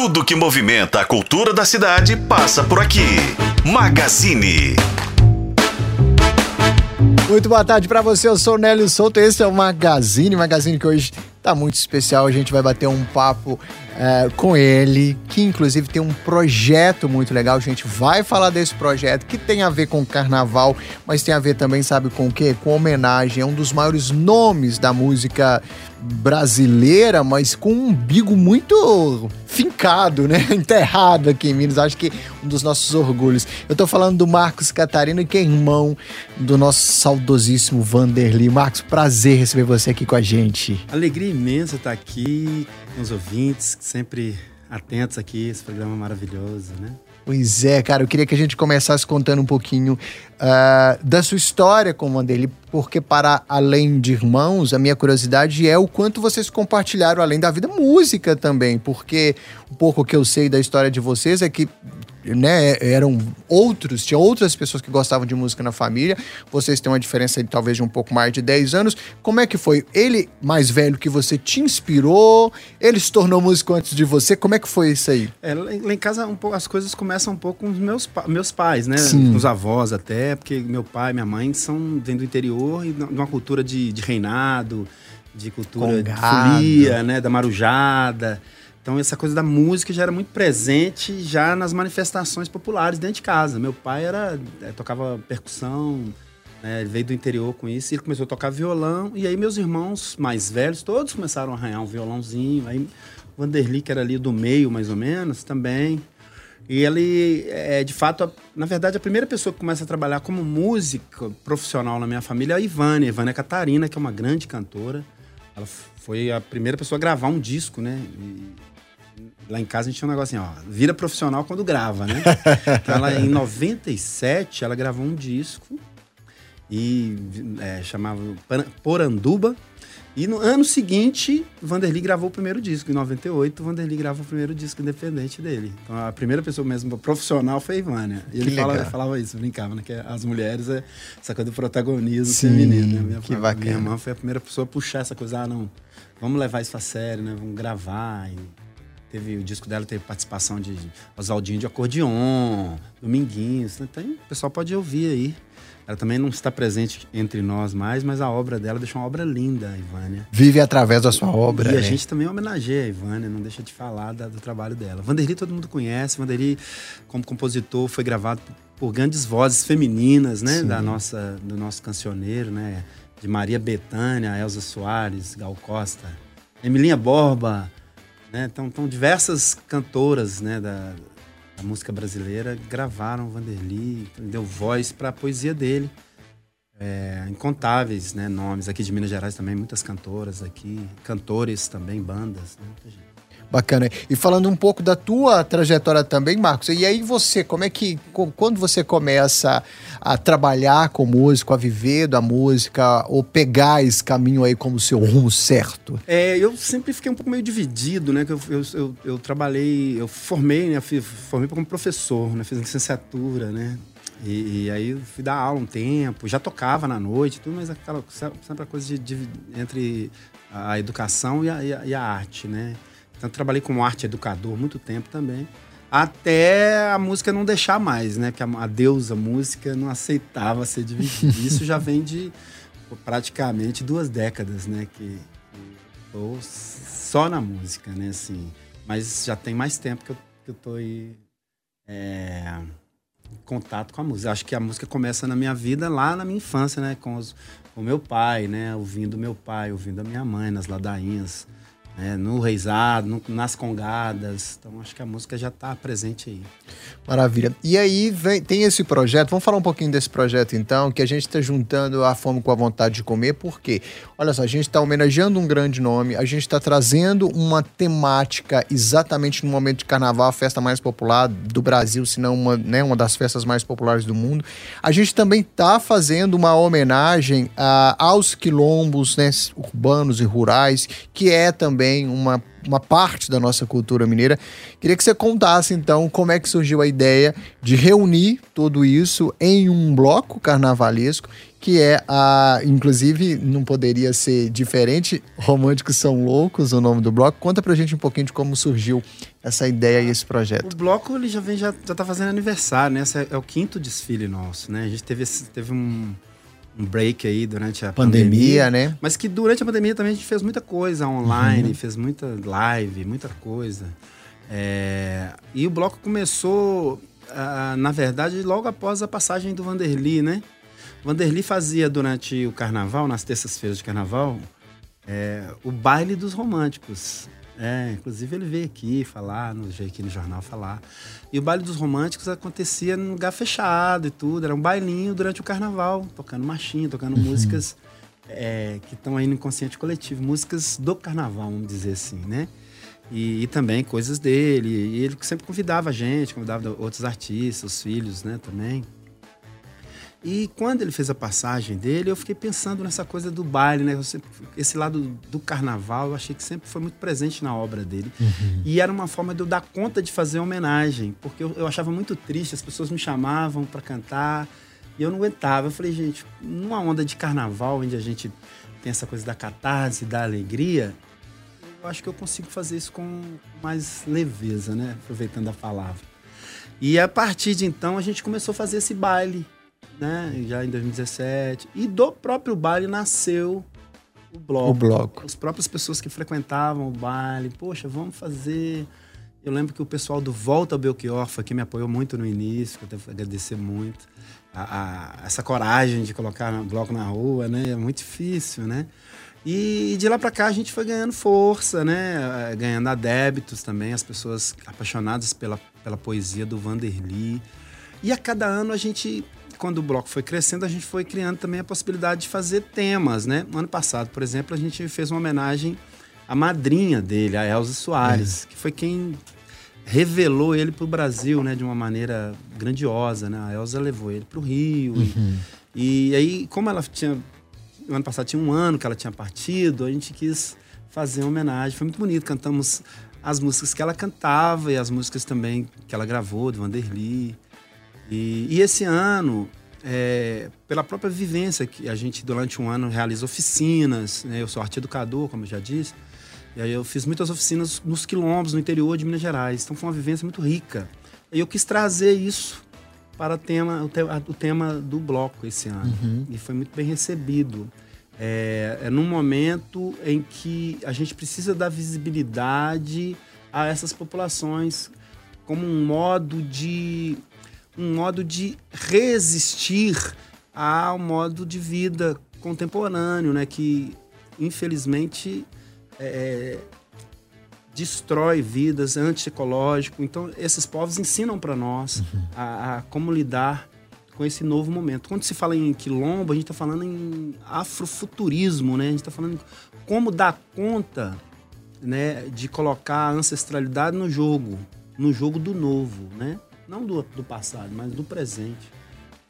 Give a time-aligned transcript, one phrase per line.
[0.00, 3.16] Tudo que movimenta a cultura da cidade passa por aqui.
[3.64, 4.76] Magazine.
[7.28, 10.78] Muito boa tarde para você, eu sou o Nélio Souto, esse é o Magazine, Magazine
[10.78, 11.10] que hoje
[11.42, 13.58] tá muito especial, a gente vai bater um papo
[13.98, 17.56] é, com ele, que inclusive tem um projeto muito legal.
[17.56, 21.40] A gente vai falar desse projeto que tem a ver com carnaval, mas tem a
[21.40, 22.54] ver também, sabe com o quê?
[22.62, 25.60] Com homenagem a um dos maiores nomes da música
[26.00, 30.46] brasileira, mas com um umbigo muito fincado, né?
[30.52, 31.78] Enterrado aqui em Minas.
[31.78, 32.12] Acho que
[32.42, 33.46] um dos nossos orgulhos.
[33.68, 35.96] Eu tô falando do Marcos Catarino, que é irmão
[36.36, 38.48] do nosso saudosíssimo Vanderly.
[38.48, 40.84] Marcos, prazer receber você aqui com a gente.
[40.90, 44.38] Alegria imensa estar aqui com os ouvintes, sempre
[44.70, 46.92] atentos aqui, esse programa maravilhoso, né?
[47.28, 49.98] Pois é, cara, eu queria que a gente começasse contando um pouquinho
[50.40, 55.68] uh, da sua história com o Vanderly, porque para além de irmãos, a minha curiosidade
[55.68, 59.36] é o quanto vocês compartilharam além da vida música também, porque
[59.70, 61.68] um pouco que eu sei da história de vocês é que
[62.34, 63.18] né, eram
[63.48, 66.16] outros, tinha outras pessoas que gostavam de música na família.
[66.50, 68.96] Vocês têm uma diferença de talvez de um pouco mais de 10 anos.
[69.22, 69.84] Como é que foi?
[69.94, 72.52] Ele mais velho que você te inspirou?
[72.80, 74.36] Ele se tornou músico antes de você?
[74.36, 75.28] Como é que foi isso aí?
[75.42, 78.52] É, lá em casa um pouco, as coisas começam um pouco com os meus, meus
[78.52, 78.98] pais, né?
[78.98, 79.30] Sim.
[79.30, 82.92] Com os avós até, porque meu pai e minha mãe são vêm do interior e
[82.92, 84.86] de uma cultura de, de reinado,
[85.34, 86.14] de cultura Congado.
[86.14, 87.20] de folia, né?
[87.20, 88.40] Da marujada.
[88.88, 93.22] Então essa coisa da música já era muito presente já nas manifestações populares dentro de
[93.22, 93.58] casa.
[93.58, 96.02] Meu pai era é, tocava percussão,
[96.62, 99.36] né, ele veio do interior com isso, e ele começou a tocar violão e aí
[99.36, 102.66] meus irmãos mais velhos todos começaram a arranhar um violãozinho.
[102.66, 102.88] Aí
[103.36, 106.00] Vanderly que era ali do meio mais ou menos também.
[106.66, 110.20] E ele é de fato, a, na verdade, a primeira pessoa que começa a trabalhar
[110.20, 114.12] como música profissional na minha família é a Ivane, a Ivane Catarina, que é uma
[114.12, 115.04] grande cantora.
[115.54, 118.00] Ela foi a primeira pessoa a gravar um disco, né?
[118.18, 118.77] E,
[119.48, 122.22] Lá em casa a gente tinha um negócio assim, ó, vira profissional quando grava, né?
[122.82, 125.78] então ela, em 97, ela gravou um disco
[126.70, 127.16] e
[127.60, 128.20] é, chamava
[128.82, 129.56] Poranduba.
[130.16, 132.90] E no ano seguinte, Vanderly gravou o primeiro disco.
[132.90, 135.72] Em 98, Vanderly gravou o primeiro disco independente dele.
[135.84, 138.26] Então a primeira pessoa mesmo profissional foi a Ivânia.
[138.32, 139.82] E ele fala, falava isso, brincava, né?
[139.84, 140.82] Que as mulheres é
[141.20, 142.94] essa coisa do protagonismo Sim, feminino.
[142.94, 143.00] Né?
[143.00, 143.64] Minha, que bacana.
[143.64, 145.70] Minha irmã foi a primeira pessoa a puxar essa coisa, ah, não,
[146.20, 147.36] vamos levar isso a sério, né?
[147.38, 148.28] Vamos gravar.
[148.28, 148.36] E
[149.10, 150.76] Teve o disco dela, teve participação de
[151.16, 153.78] Oswaldinho de acordeon, Dominguinhos.
[153.92, 155.34] Tem, o pessoal pode ouvir aí.
[155.86, 159.24] Ela também não está presente entre nós mais, mas a obra dela deixou uma obra
[159.24, 160.28] linda, a Ivânia.
[160.30, 161.70] Vive através da sua obra.
[161.70, 161.78] E né?
[161.78, 165.00] a gente também homenageia a Ivânia, não deixa de falar da, do trabalho dela.
[165.00, 166.18] Vanderly todo mundo conhece.
[166.18, 166.58] Vanderly,
[167.06, 168.42] como compositor, foi gravado
[168.76, 170.62] por grandes vozes femininas, né?
[170.62, 172.84] Da nossa, do nosso cancioneiro, né?
[173.18, 176.06] De Maria Bethânia, Elza Soares, Gal Costa,
[176.62, 177.70] Emilinha Borba,
[178.32, 178.48] né?
[178.50, 180.94] Então, então, diversas cantoras né, da,
[181.56, 185.90] da música brasileira gravaram Vanderly, deu voz para a poesia dele.
[186.80, 192.56] É, incontáveis né, nomes aqui de Minas Gerais também, muitas cantoras aqui, cantores também, bandas,
[192.56, 193.07] né, muita gente.
[193.50, 193.88] Bacana.
[194.10, 197.98] E falando um pouco da tua trajetória também, Marcos, e aí você, como é que,
[198.36, 199.62] quando você começa
[200.00, 204.98] a trabalhar com músico, a viver da música, ou pegar esse caminho aí como seu
[204.98, 205.98] rumo certo?
[206.06, 210.06] É, eu sempre fiquei um pouco meio dividido, né, eu, eu, eu, eu trabalhei, eu
[210.06, 213.78] formei, né, formei como professor, né, fiz licenciatura, né,
[214.24, 218.04] e, e, aí fui dar aula um tempo, já tocava na noite, tudo, mas aquela
[218.10, 220.10] sempre a coisa de, de entre
[220.52, 222.74] a educação e a, e a, e a arte, né?
[223.18, 225.46] Então, trabalhei como arte educador muito tempo também.
[225.90, 228.30] Até a música não deixar mais, né?
[228.30, 231.32] Que a, a deusa música não aceitava ser dividida.
[231.40, 232.32] Isso já vem de
[233.04, 234.86] praticamente duas décadas, né?
[234.94, 235.18] Que
[236.06, 238.10] estou só na música, né?
[238.10, 238.52] Assim,
[238.86, 241.16] mas já tem mais tempo que eu, que eu tô aí,
[241.86, 242.60] é,
[243.32, 244.30] em contato com a música.
[244.30, 246.96] Acho que a música começa na minha vida lá na minha infância, né?
[247.00, 247.34] Com, os,
[247.74, 248.76] com meu pai, né?
[248.76, 251.48] Ouvindo meu pai, ouvindo a minha mãe nas ladainhas
[251.98, 254.56] né, no reizado, no, nas congadas.
[254.58, 256.42] Então acho que a música já está presente aí.
[257.06, 257.54] Maravilha.
[257.64, 261.06] E aí vem, tem esse projeto, vamos falar um pouquinho desse projeto então, que a
[261.06, 263.82] gente está juntando a fome com a vontade de comer, porque,
[264.16, 268.64] olha só, a gente está homenageando um grande nome, a gente está trazendo uma temática
[268.70, 272.84] exatamente no momento de carnaval, a festa mais popular do Brasil, se não uma, né,
[272.84, 274.44] uma das festas mais populares do mundo.
[274.80, 281.30] A gente também está fazendo uma homenagem uh, aos quilombos né, urbanos e rurais, que
[281.30, 284.38] é também também uma, uma parte da nossa cultura mineira.
[284.80, 289.34] Queria que você contasse, então, como é que surgiu a ideia de reunir tudo isso
[289.40, 291.28] em um bloco carnavalesco,
[291.60, 292.60] que é a.
[292.64, 295.22] Inclusive, não poderia ser diferente.
[295.36, 297.38] Românticos são loucos, o nome do bloco.
[297.40, 299.02] Conta pra gente um pouquinho de como surgiu
[299.42, 300.72] essa ideia e esse projeto?
[300.72, 303.02] O bloco ele já vem já, já tá fazendo aniversário, né?
[303.02, 304.84] Esse é, é o quinto desfile nosso, né?
[304.84, 306.14] A gente teve, teve um,
[306.78, 308.98] um break aí durante a pandemia, pandemia, né?
[309.00, 311.74] Mas que durante a pandemia também a gente fez muita coisa online, uhum.
[311.74, 313.86] fez muita live, muita coisa.
[314.50, 320.42] É, e o bloco começou, ah, na verdade, logo após a passagem do Vanderly, né?
[321.04, 324.38] Vanderly fazia durante o carnaval, nas terças-feiras de carnaval,
[325.06, 327.28] é, o baile dos românticos.
[327.60, 330.80] É, inclusive ele veio aqui falar, no, veio aqui no jornal falar.
[331.32, 334.44] E o baile dos românticos acontecia num lugar fechado e tudo.
[334.44, 337.24] Era um bailinho durante o carnaval, tocando marchinha, tocando uhum.
[337.24, 337.76] músicas
[338.28, 342.46] é, que estão aí no inconsciente coletivo, músicas do carnaval, vamos dizer assim, né?
[343.10, 344.68] E, e, também coisas dele.
[344.68, 348.84] E ele sempre convidava a gente, convidava outros artistas, os filhos, né, também.
[350.22, 353.98] E quando ele fez a passagem dele, eu fiquei pensando nessa coisa do baile, né?
[354.56, 358.10] Esse lado do carnaval, eu achei que sempre foi muito presente na obra dele.
[358.20, 358.62] Uhum.
[358.64, 361.92] E era uma forma de eu dar conta de fazer homenagem, porque eu, eu achava
[361.92, 364.48] muito triste, as pessoas me chamavam para cantar
[364.98, 365.68] e eu não aguentava.
[365.68, 368.28] Eu falei, gente, numa onda de carnaval, onde a gente
[368.82, 370.96] tem essa coisa da catarse, da alegria,
[371.80, 373.22] eu acho que eu consigo fazer isso com
[373.62, 374.96] mais leveza, né?
[375.04, 376.02] Aproveitando a palavra.
[376.80, 379.46] E a partir de então, a gente começou a fazer esse baile
[379.98, 380.32] né?
[380.46, 381.68] Já em 2017.
[381.74, 383.64] E do próprio baile nasceu
[384.32, 384.70] o bloco.
[384.70, 385.26] O bloco.
[385.26, 388.86] As próprias pessoas que frequentavam o baile, poxa, vamos fazer.
[389.44, 392.26] Eu lembro que o pessoal do Volta ao Belchior foi que me apoiou muito no
[392.26, 394.06] início, que eu devo agradecer muito.
[394.52, 397.70] A, a, essa coragem de colocar o bloco na rua, né?
[397.70, 398.86] É muito difícil, né?
[399.46, 402.54] E de lá para cá a gente foi ganhando força, né?
[402.56, 407.40] Ganhando adébitos também, as pessoas apaixonadas pela, pela poesia do Vanderly.
[408.02, 409.24] E a cada ano a gente
[409.58, 413.26] quando o bloco foi crescendo, a gente foi criando também a possibilidade de fazer temas,
[413.26, 413.44] né?
[413.50, 415.76] No ano passado, por exemplo, a gente fez uma homenagem
[416.26, 418.46] à madrinha dele, a Elza Soares, é.
[418.48, 419.18] que foi quem
[419.84, 421.54] revelou ele para o Brasil, né?
[421.54, 423.38] De uma maneira grandiosa, né?
[423.40, 424.94] A Elza levou ele para o Rio.
[424.94, 425.36] Uhum.
[425.74, 427.18] E, e aí, como ela tinha...
[427.88, 430.56] No ano passado tinha um ano que ela tinha partido, a gente quis
[430.90, 431.76] fazer uma homenagem.
[431.76, 432.24] Foi muito bonito.
[432.24, 432.82] Cantamos
[433.22, 437.34] as músicas que ela cantava e as músicas também que ela gravou, do Vanderly.
[438.10, 439.48] E, e esse ano,
[439.84, 444.42] é, pela própria vivência que a gente durante um ano realiza oficinas, né?
[444.42, 445.94] eu sou arte educador, como eu já disse,
[446.56, 449.64] e aí eu fiz muitas oficinas nos quilombos, no interior de Minas Gerais.
[449.64, 450.88] Então foi uma vivência muito rica.
[451.30, 452.62] E eu quis trazer isso
[453.16, 455.92] para tema, o, te, o tema do bloco esse ano.
[456.02, 456.26] Uhum.
[456.30, 457.70] E foi muito bem recebido.
[458.18, 463.16] É, é num momento em que a gente precisa dar visibilidade
[463.52, 464.90] a essas populações
[465.46, 467.16] como um modo de
[467.78, 469.96] um modo de resistir
[470.52, 473.46] ao modo de vida contemporâneo, né?
[473.46, 473.96] Que
[474.38, 475.46] infelizmente
[475.98, 476.58] é,
[477.74, 480.02] destrói vidas, é antiecológico.
[480.02, 482.22] Então esses povos ensinam para nós uhum.
[482.36, 483.68] a, a, como lidar
[484.16, 485.08] com esse novo momento.
[485.08, 488.88] Quando se fala em quilombo, a gente está falando em afrofuturismo, né?
[488.88, 489.38] A gente está falando
[489.86, 491.16] como dar conta,
[491.80, 494.58] né, de colocar a ancestralidade no jogo,
[494.98, 496.38] no jogo do novo, né?
[496.68, 498.70] Não do, do passado, mas do presente.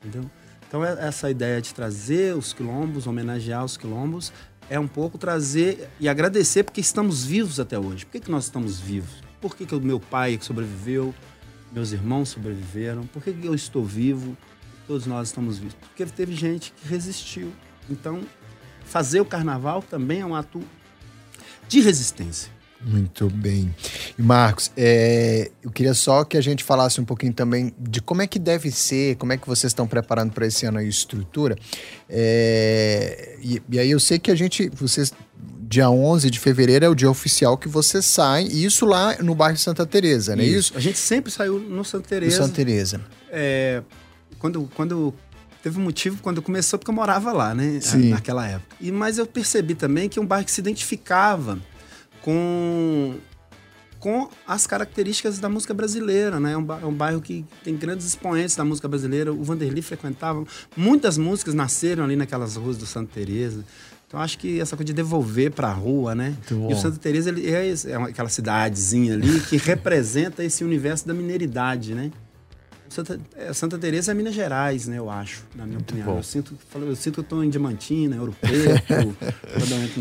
[0.02, 0.28] Entendeu?
[0.66, 4.32] Então, é, essa ideia de trazer os quilombos, homenagear os quilombos,
[4.68, 8.04] é um pouco trazer e agradecer porque estamos vivos até hoje.
[8.04, 9.22] Por que, que nós estamos vivos?
[9.40, 11.14] Por que, que o meu pai sobreviveu,
[11.72, 13.06] meus irmãos sobreviveram?
[13.06, 14.36] Por que, que eu estou vivo?
[14.86, 15.74] Todos nós estamos vivos.
[15.74, 17.52] Porque teve gente que resistiu.
[17.88, 18.20] Então,
[18.84, 20.60] fazer o carnaval também é um ato
[21.68, 22.57] de resistência.
[22.80, 23.74] Muito bem.
[24.16, 28.22] E Marcos, é, eu queria só que a gente falasse um pouquinho também de como
[28.22, 31.56] é que deve ser, como é que vocês estão preparando para esse ano a estrutura.
[32.08, 35.12] É, e, e, aí eu sei que a gente, vocês,
[35.62, 39.34] dia 11 de fevereiro é o dia oficial que vocês saem, e isso lá no
[39.34, 40.72] bairro Santa Teresa, não é isso?
[40.76, 42.38] A gente sempre saiu no Santa Teresa.
[42.38, 43.00] No Santa Teresa.
[43.30, 43.82] É,
[44.38, 45.12] quando, quando
[45.62, 47.80] teve um motivo quando começou porque eu morava lá, né?
[47.80, 48.10] Sim.
[48.10, 48.76] Naquela época.
[48.80, 51.58] E mas eu percebi também que é um bairro que se identificava
[52.22, 53.14] com
[53.98, 56.52] com as características da música brasileira, né?
[56.52, 59.32] É um, é um, bairro que tem grandes expoentes da música brasileira.
[59.32, 60.44] O Vanderly frequentava.
[60.76, 63.64] Muitas músicas nasceram ali naquelas ruas do Santa Teresa.
[64.06, 66.34] Então acho que essa coisa de devolver para a rua, né?
[66.70, 71.12] E o Santa Teresa ele é, é aquela cidadezinha ali que representa esse universo da
[71.12, 72.10] mineridade, né?
[72.88, 74.98] Santa, é, Santa Teresa é Minas Gerais, né?
[74.98, 76.16] Eu acho, na minha Muito opinião.
[76.16, 79.16] Eu sinto, eu sinto que eu estou em Diamantina, Ouro Preto.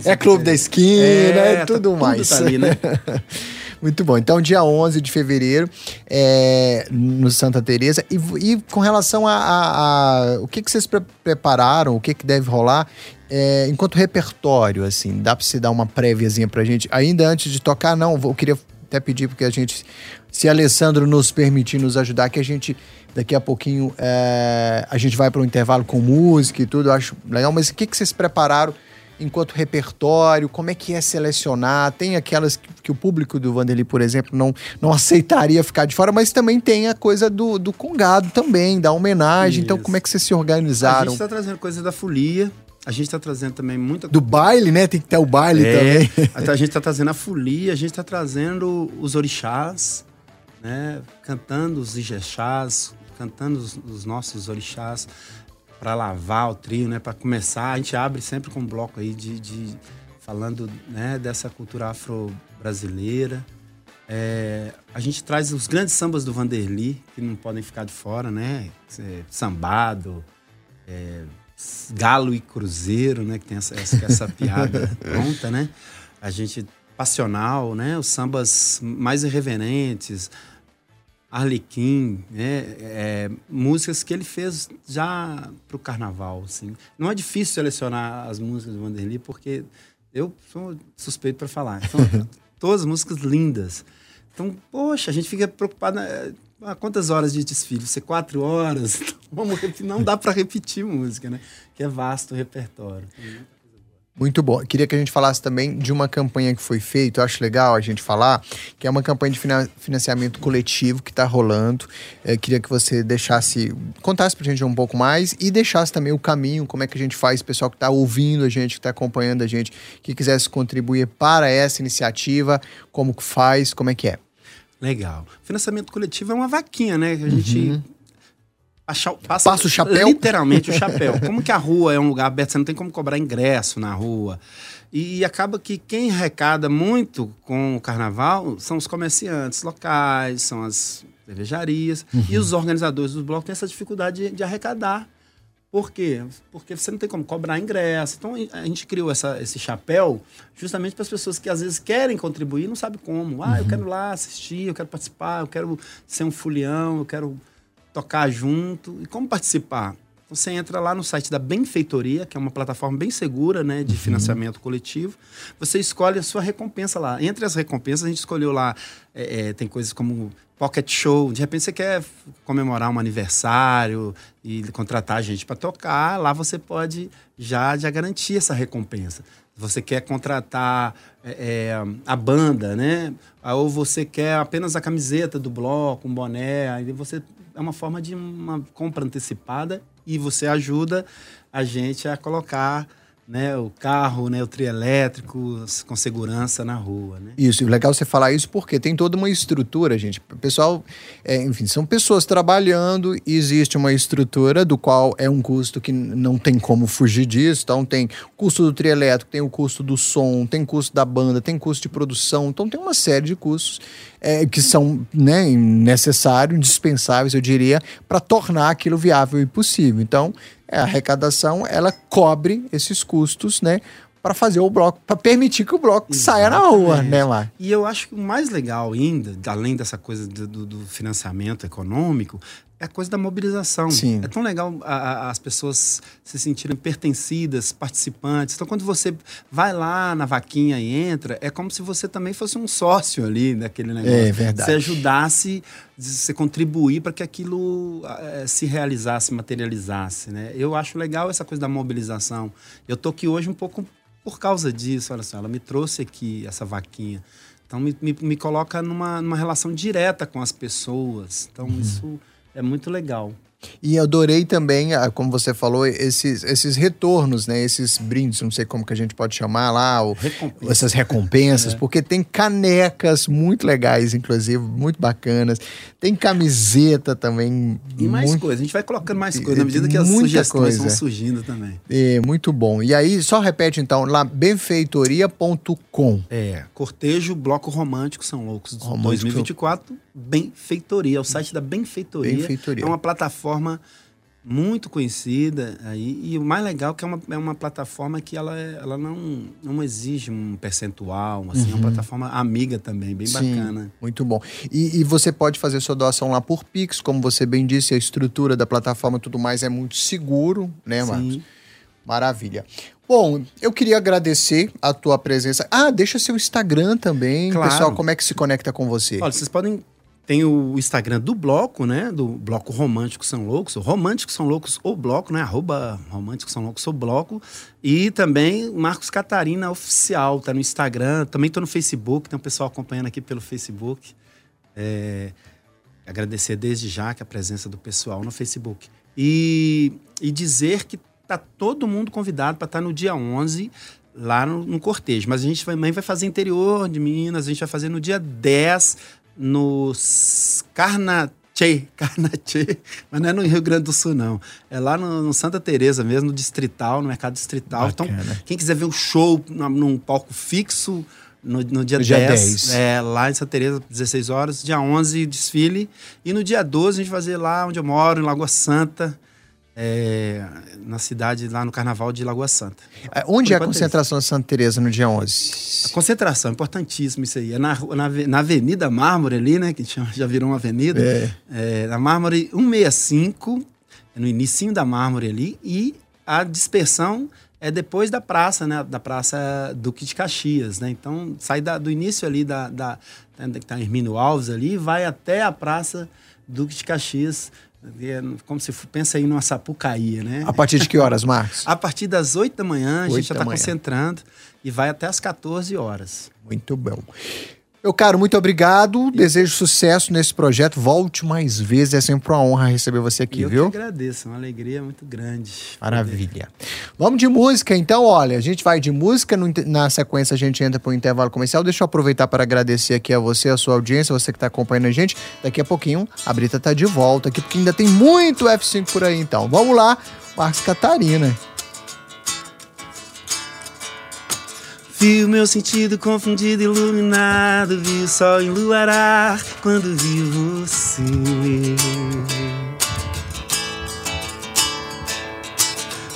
[0.06, 2.30] é Clube da Esquina, é, é tudo tá, mais.
[2.30, 2.70] Tudo tá ali, né?
[3.82, 4.18] Muito bom.
[4.18, 5.70] Então, dia 11 de fevereiro,
[6.10, 8.04] é, no Santa Teresa.
[8.10, 8.16] E,
[8.52, 12.26] e com relação a, a, a, o que, que vocês pre prepararam, o que, que
[12.26, 12.88] deve rolar,
[13.30, 16.88] é, enquanto repertório, assim, dá para você dar uma préviazinha pra gente?
[16.92, 19.86] Ainda antes de tocar, não, eu queria até pedir porque a gente,
[20.32, 22.76] se Alessandro nos permitir nos ajudar, que a gente
[23.14, 26.94] daqui a pouquinho é, a gente vai para um intervalo com música e tudo, eu
[26.94, 27.52] acho legal.
[27.52, 28.74] Mas o que, que vocês prepararam
[29.20, 30.48] enquanto repertório?
[30.48, 31.92] Como é que é selecionar?
[31.94, 35.96] Tem aquelas que, que o público do Vanderly, por exemplo, não, não aceitaria ficar de
[35.96, 39.60] fora, mas também tem a coisa do, do congado também, da homenagem.
[39.60, 39.66] Isso.
[39.66, 41.00] Então, como é que vocês se organizaram?
[41.00, 42.52] A gente está trazendo coisa da folia.
[42.88, 44.08] A gente está trazendo também muita.
[44.08, 44.88] Do baile, né?
[44.88, 46.32] Tem que ter o baile é, também.
[46.34, 50.06] A gente está trazendo a folia, a gente está trazendo os orixás,
[50.64, 51.02] né?
[51.22, 55.06] Cantando os ijexás, cantando os, os nossos orixás
[55.82, 56.98] para lavar o trio, né?
[56.98, 59.78] Para começar, a gente abre sempre com um bloco aí de, de
[60.22, 63.46] falando né, dessa cultura afro-brasileira.
[64.08, 68.32] É, a gente traz os grandes sambas do Vanderly, que não podem ficar de fora,
[68.32, 68.70] né?
[68.98, 70.24] É, sambado,
[70.88, 71.26] é,
[71.92, 73.40] Galo e Cruzeiro, né?
[73.40, 75.70] Que tem essa, essa, essa piada pronta, né?
[76.22, 77.98] A gente passional, né?
[77.98, 80.30] Os sambas mais irreverentes,
[81.32, 82.76] Arlequim, né?
[82.80, 86.76] É, músicas que ele fez já pro carnaval, assim.
[86.98, 89.64] Não é difícil selecionar as músicas do Vanderly porque
[90.14, 91.88] eu sou suspeito para falar.
[91.90, 92.00] São
[92.60, 93.84] todas músicas lindas.
[94.34, 96.00] Então, poxa, a gente fica preocupado.
[96.62, 97.86] Ah, quantas horas de desfile?
[97.86, 99.02] Ser quatro horas?
[99.30, 101.42] Então, vamos não dá para repetir música, né?
[101.76, 103.06] Que é vasto o repertório.
[104.18, 104.66] Muito bom.
[104.66, 107.76] Queria que a gente falasse também de uma campanha que foi feita, eu acho legal
[107.76, 108.42] a gente falar,
[108.80, 109.40] que é uma campanha de
[109.78, 111.86] financiamento coletivo que está rolando.
[112.26, 113.72] Eu é, queria que você deixasse,
[114.02, 116.98] contasse para a gente um pouco mais e deixasse também o caminho, como é que
[116.98, 119.72] a gente faz, pessoal que está ouvindo a gente, que está acompanhando a gente,
[120.02, 122.60] que quisesse contribuir para essa iniciativa,
[122.92, 124.18] como que faz, como é que é.
[124.80, 125.26] Legal.
[125.44, 127.16] Financiamento coletivo é uma vaquinha, né?
[127.16, 127.82] Que a gente uhum.
[128.86, 130.08] passa, passa o chapéu.
[130.08, 131.20] Literalmente o chapéu.
[131.26, 133.94] Como que a rua é um lugar aberto, você não tem como cobrar ingresso na
[133.94, 134.40] rua.
[134.92, 141.04] E acaba que quem arrecada muito com o carnaval são os comerciantes locais, são as
[141.26, 142.06] cervejarias.
[142.14, 142.26] Uhum.
[142.30, 145.10] E os organizadores dos blocos têm essa dificuldade de, de arrecadar
[145.78, 146.24] por quê?
[146.52, 148.16] Porque você não tem como cobrar ingresso.
[148.18, 150.20] Então a gente criou essa, esse chapéu
[150.56, 153.44] justamente para as pessoas que às vezes querem contribuir e não sabem como.
[153.44, 153.58] Ah, uhum.
[153.58, 157.40] eu quero lá assistir, eu quero participar, eu quero ser um fulião, eu quero
[157.94, 158.98] tocar junto.
[159.04, 159.96] E como participar?
[160.30, 163.94] Você entra lá no site da Benfeitoria, que é uma plataforma bem segura né, de
[163.94, 164.00] uhum.
[164.00, 165.18] financiamento coletivo.
[165.58, 167.22] Você escolhe a sua recompensa lá.
[167.24, 168.76] Entre as recompensas, a gente escolheu lá,
[169.16, 170.30] é, é, tem coisas como
[170.60, 171.32] pocket show.
[171.32, 172.04] De repente você quer
[172.44, 178.54] comemorar um aniversário e contratar gente para tocar, lá você pode já, já garantir essa
[178.54, 179.24] recompensa.
[179.56, 180.94] Você quer contratar
[181.24, 183.14] é, é, a banda, né?
[183.44, 187.24] Ou você quer apenas a camiseta do bloco, um boné, aí você
[187.56, 191.06] é uma forma de uma compra antecipada e você ajuda
[191.52, 192.88] a gente a colocar
[193.28, 197.20] né, o carro, né, o trio elétrico com segurança na rua.
[197.20, 197.34] Né?
[197.38, 200.22] Isso, legal você falar isso porque tem toda uma estrutura, gente.
[200.32, 200.82] O pessoal,
[201.26, 205.92] é, enfim, são pessoas trabalhando e existe uma estrutura do qual é um custo que
[205.92, 207.64] não tem como fugir disso.
[207.66, 211.04] Então tem o custo do trio elétrico, tem o custo do som, tem custo da
[211.04, 212.48] banda, tem custo de produção.
[212.48, 213.82] Então tem uma série de custos
[214.22, 220.02] é, que são né, necessários, indispensáveis, eu diria, para tornar aquilo viável e possível.
[220.02, 220.34] Então,
[220.72, 223.80] a arrecadação ela cobre esses custos, né?
[224.22, 226.24] Para fazer o bloco, para permitir que o bloco Exatamente.
[226.24, 227.50] saia na rua, né, lá.
[227.58, 232.40] E eu acho que o mais legal ainda, além dessa coisa do, do financiamento econômico,
[232.80, 233.90] é a coisa da mobilização.
[233.90, 234.22] Sim.
[234.24, 238.54] É tão legal a, a, as pessoas se sentirem pertencidas, participantes.
[238.54, 239.16] Então, quando você
[239.52, 243.56] vai lá na vaquinha e entra, é como se você também fosse um sócio ali
[243.56, 244.16] daquele negócio.
[244.16, 244.70] É verdade.
[244.70, 245.64] Você ajudasse,
[245.98, 250.30] você contribuir para que aquilo é, se realizasse, materializasse.
[250.30, 250.52] Né?
[250.56, 252.52] Eu acho legal essa coisa da mobilização.
[252.88, 253.84] Eu tô aqui hoje um pouco
[254.24, 255.14] por causa disso.
[255.14, 257.24] Olha só, ela me trouxe aqui essa vaquinha.
[257.66, 261.50] Então, me, me, me coloca numa, numa relação direta com as pessoas.
[261.52, 261.82] Então, uhum.
[261.82, 262.20] isso
[262.58, 263.32] é muito legal.
[263.82, 267.64] E adorei também, ah, como você falou, esses, esses retornos, né?
[267.64, 270.72] Esses brindes, não sei como que a gente pode chamar lá, ou Recompensa.
[270.72, 271.78] essas recompensas, é.
[271.78, 275.60] porque tem canecas muito legais, inclusive, muito bacanas.
[276.00, 277.80] Tem camiseta também.
[277.98, 278.42] E mais muito...
[278.42, 280.78] coisas, a gente vai colocando mais coisas, na medida que as sugestões coisa.
[280.78, 281.80] vão surgindo também.
[281.90, 282.84] É, muito bom.
[282.84, 286.24] E aí, só repete então, lá, benfeitoria.com.
[286.30, 289.10] É, Cortejo Bloco Romântico São Loucos Romântico.
[289.10, 292.38] 2024 Benfeitoria, é o site da Benfeitoria.
[292.38, 292.84] Benfeitoria.
[292.84, 293.80] É uma plataforma
[294.50, 298.38] muito conhecida aí, e o mais legal é que é uma, é uma plataforma que
[298.38, 301.66] ela, ela não, não exige um percentual, assim, uhum.
[301.66, 301.82] é uma uhum.
[301.82, 303.92] plataforma amiga também, bem Sim, bacana.
[304.02, 304.42] Muito bom.
[304.72, 307.98] E, e, você pode fazer sua doação lá por Pix, como você bem disse, a
[307.98, 311.34] estrutura da plataforma e tudo mais é muito seguro, né, Marcos?
[311.34, 311.44] Sim.
[312.06, 312.66] Maravilha.
[313.08, 315.68] Bom, eu queria agradecer a tua presença.
[315.70, 317.52] Ah, deixa seu Instagram também.
[317.52, 317.70] Claro.
[317.70, 319.20] Pessoal, como é que se conecta com você?
[319.22, 319.84] Olha, vocês podem.
[320.28, 322.12] Tem o Instagram do bloco, né?
[322.12, 323.76] Do bloco Romântico São Loucos.
[323.76, 325.40] Romântico São Loucos ou bloco, né?
[325.42, 327.42] Arroba Romântico São Loucos ou bloco.
[327.82, 331.26] E também Marcos Catarina Oficial, tá no Instagram.
[331.28, 334.14] Também tô no Facebook, tem um pessoal acompanhando aqui pelo Facebook.
[334.76, 335.32] É,
[336.06, 338.90] agradecer desde já que a presença do pessoal no Facebook.
[339.18, 343.72] E, e dizer que tá todo mundo convidado para estar tá no dia 11
[344.18, 345.30] lá no, no cortejo.
[345.30, 348.20] Mas a gente vai, vai fazer interior de Minas, a gente vai fazer no dia
[348.20, 348.98] 10
[349.38, 349.94] no
[350.74, 352.78] Carnatche, Carnatche,
[353.12, 354.40] mas não é no Rio Grande do Sul, não.
[354.70, 357.90] É lá no, no Santa Teresa mesmo, no Distrital, no Mercado Distrital.
[357.90, 358.24] Então, Bacana.
[358.24, 361.06] Então, quem quiser ver o show num palco fixo,
[361.44, 362.74] no, no dia, no 10, dia 10.
[362.74, 364.64] É, lá em Santa Teresa, 16 horas.
[364.64, 365.90] Dia 11, desfile.
[366.26, 369.18] E no dia 12, a gente vai fazer lá onde eu moro, em Lagoa Santa
[369.80, 370.44] é,
[370.88, 372.82] na cidade, lá no Carnaval de Lagoa Santa.
[373.14, 375.86] É, onde é a concentração de Santa Teresa no dia 11?
[375.86, 377.54] A concentração, importantíssimo isso aí.
[377.54, 379.74] É na, na, na Avenida Mármore ali, né?
[379.74, 379.84] Que
[380.16, 381.00] já virou uma avenida.
[381.00, 381.32] É.
[381.52, 383.64] É, na Mármore 165,
[384.16, 385.60] é no início da Mármore ali.
[385.64, 385.94] E
[386.26, 387.30] a dispersão
[387.62, 388.84] é depois da praça, né?
[388.84, 390.90] Da Praça Duque de Caxias, né?
[390.90, 392.68] Então, sai da, do início ali da...
[392.70, 392.98] da
[393.54, 396.10] que tá Hermínio Alves ali, vai até a Praça
[396.48, 397.52] Duque de Caxias,
[398.02, 400.44] é como se pensa aí numa sapucaí, né?
[400.46, 401.64] A partir de que horas, Marcos?
[401.66, 404.22] a partir das 8 da manhã, a gente já está concentrando
[404.64, 406.32] e vai até as 14 horas.
[406.44, 407.02] Muito bom.
[407.88, 409.10] Meu caro, muito obrigado.
[409.12, 410.78] Desejo sucesso nesse projeto.
[410.78, 411.94] Volte mais vezes.
[411.94, 413.64] É sempre uma honra receber você aqui, eu viu?
[413.64, 414.28] Eu que agradeço.
[414.28, 415.54] Uma alegria muito grande.
[415.80, 416.50] Maravilha.
[417.00, 418.04] Vamos de música, então.
[418.04, 419.38] Olha, a gente vai de música.
[419.66, 421.64] na sequência, a gente entra para o intervalo comercial.
[421.64, 424.88] Deixa eu aproveitar para agradecer aqui a você, a sua audiência, você que está acompanhando
[424.88, 425.16] a gente.
[425.42, 429.06] Daqui a pouquinho, a Brita está de volta aqui, porque ainda tem muito F5 por
[429.06, 429.18] aí.
[429.18, 429.98] Então, vamos lá.
[430.36, 431.34] Marcos Catarina.
[435.00, 437.80] Vi o meu sentido confundido, iluminado.
[437.80, 441.04] Vi o sol enluarar quando vi você.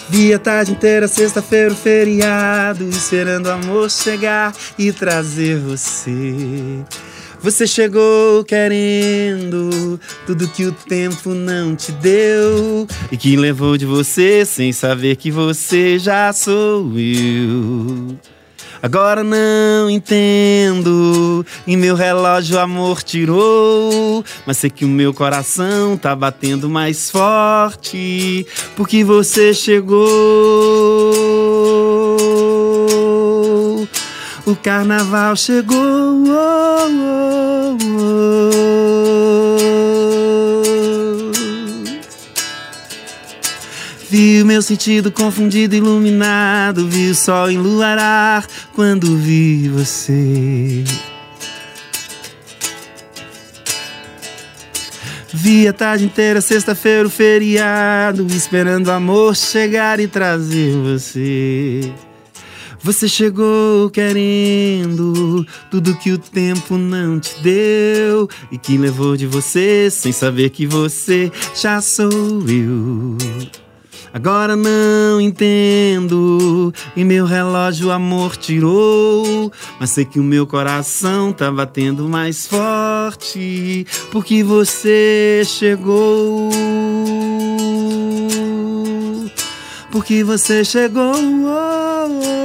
[0.10, 6.84] Vi a tarde inteira, sexta-feira, feriado, esperando o amor chegar e trazer você.
[7.39, 14.43] Você chegou querendo tudo que o tempo não te deu e que levou de você
[14.43, 18.17] sem saber que você já sou eu.
[18.82, 21.46] Agora não entendo.
[21.67, 24.24] E meu relógio amor tirou.
[24.46, 28.46] Mas sei que o meu coração tá batendo mais forte.
[28.76, 30.08] Porque você chegou.
[34.46, 35.78] O carnaval chegou.
[35.78, 37.11] Oh, oh,
[44.12, 46.86] Vi o meu sentido confundido, iluminado.
[46.86, 48.45] Vi o sol enluarar
[48.76, 50.84] quando vi você.
[55.34, 61.89] Vi a tarde inteira, sexta-feira, o feriado, esperando o amor chegar e trazer você.
[62.82, 69.89] Você chegou querendo tudo que o tempo não te deu e que levou de você
[69.89, 72.10] sem saber que você já sou
[72.50, 73.70] eu.
[74.13, 76.74] Agora não entendo.
[76.95, 79.52] E meu relógio amor tirou.
[79.80, 83.86] Mas sei que o meu coração tá batendo mais forte.
[84.12, 86.50] Porque você chegou.
[89.91, 91.13] Porque você chegou.
[91.13, 92.40] Oh, oh.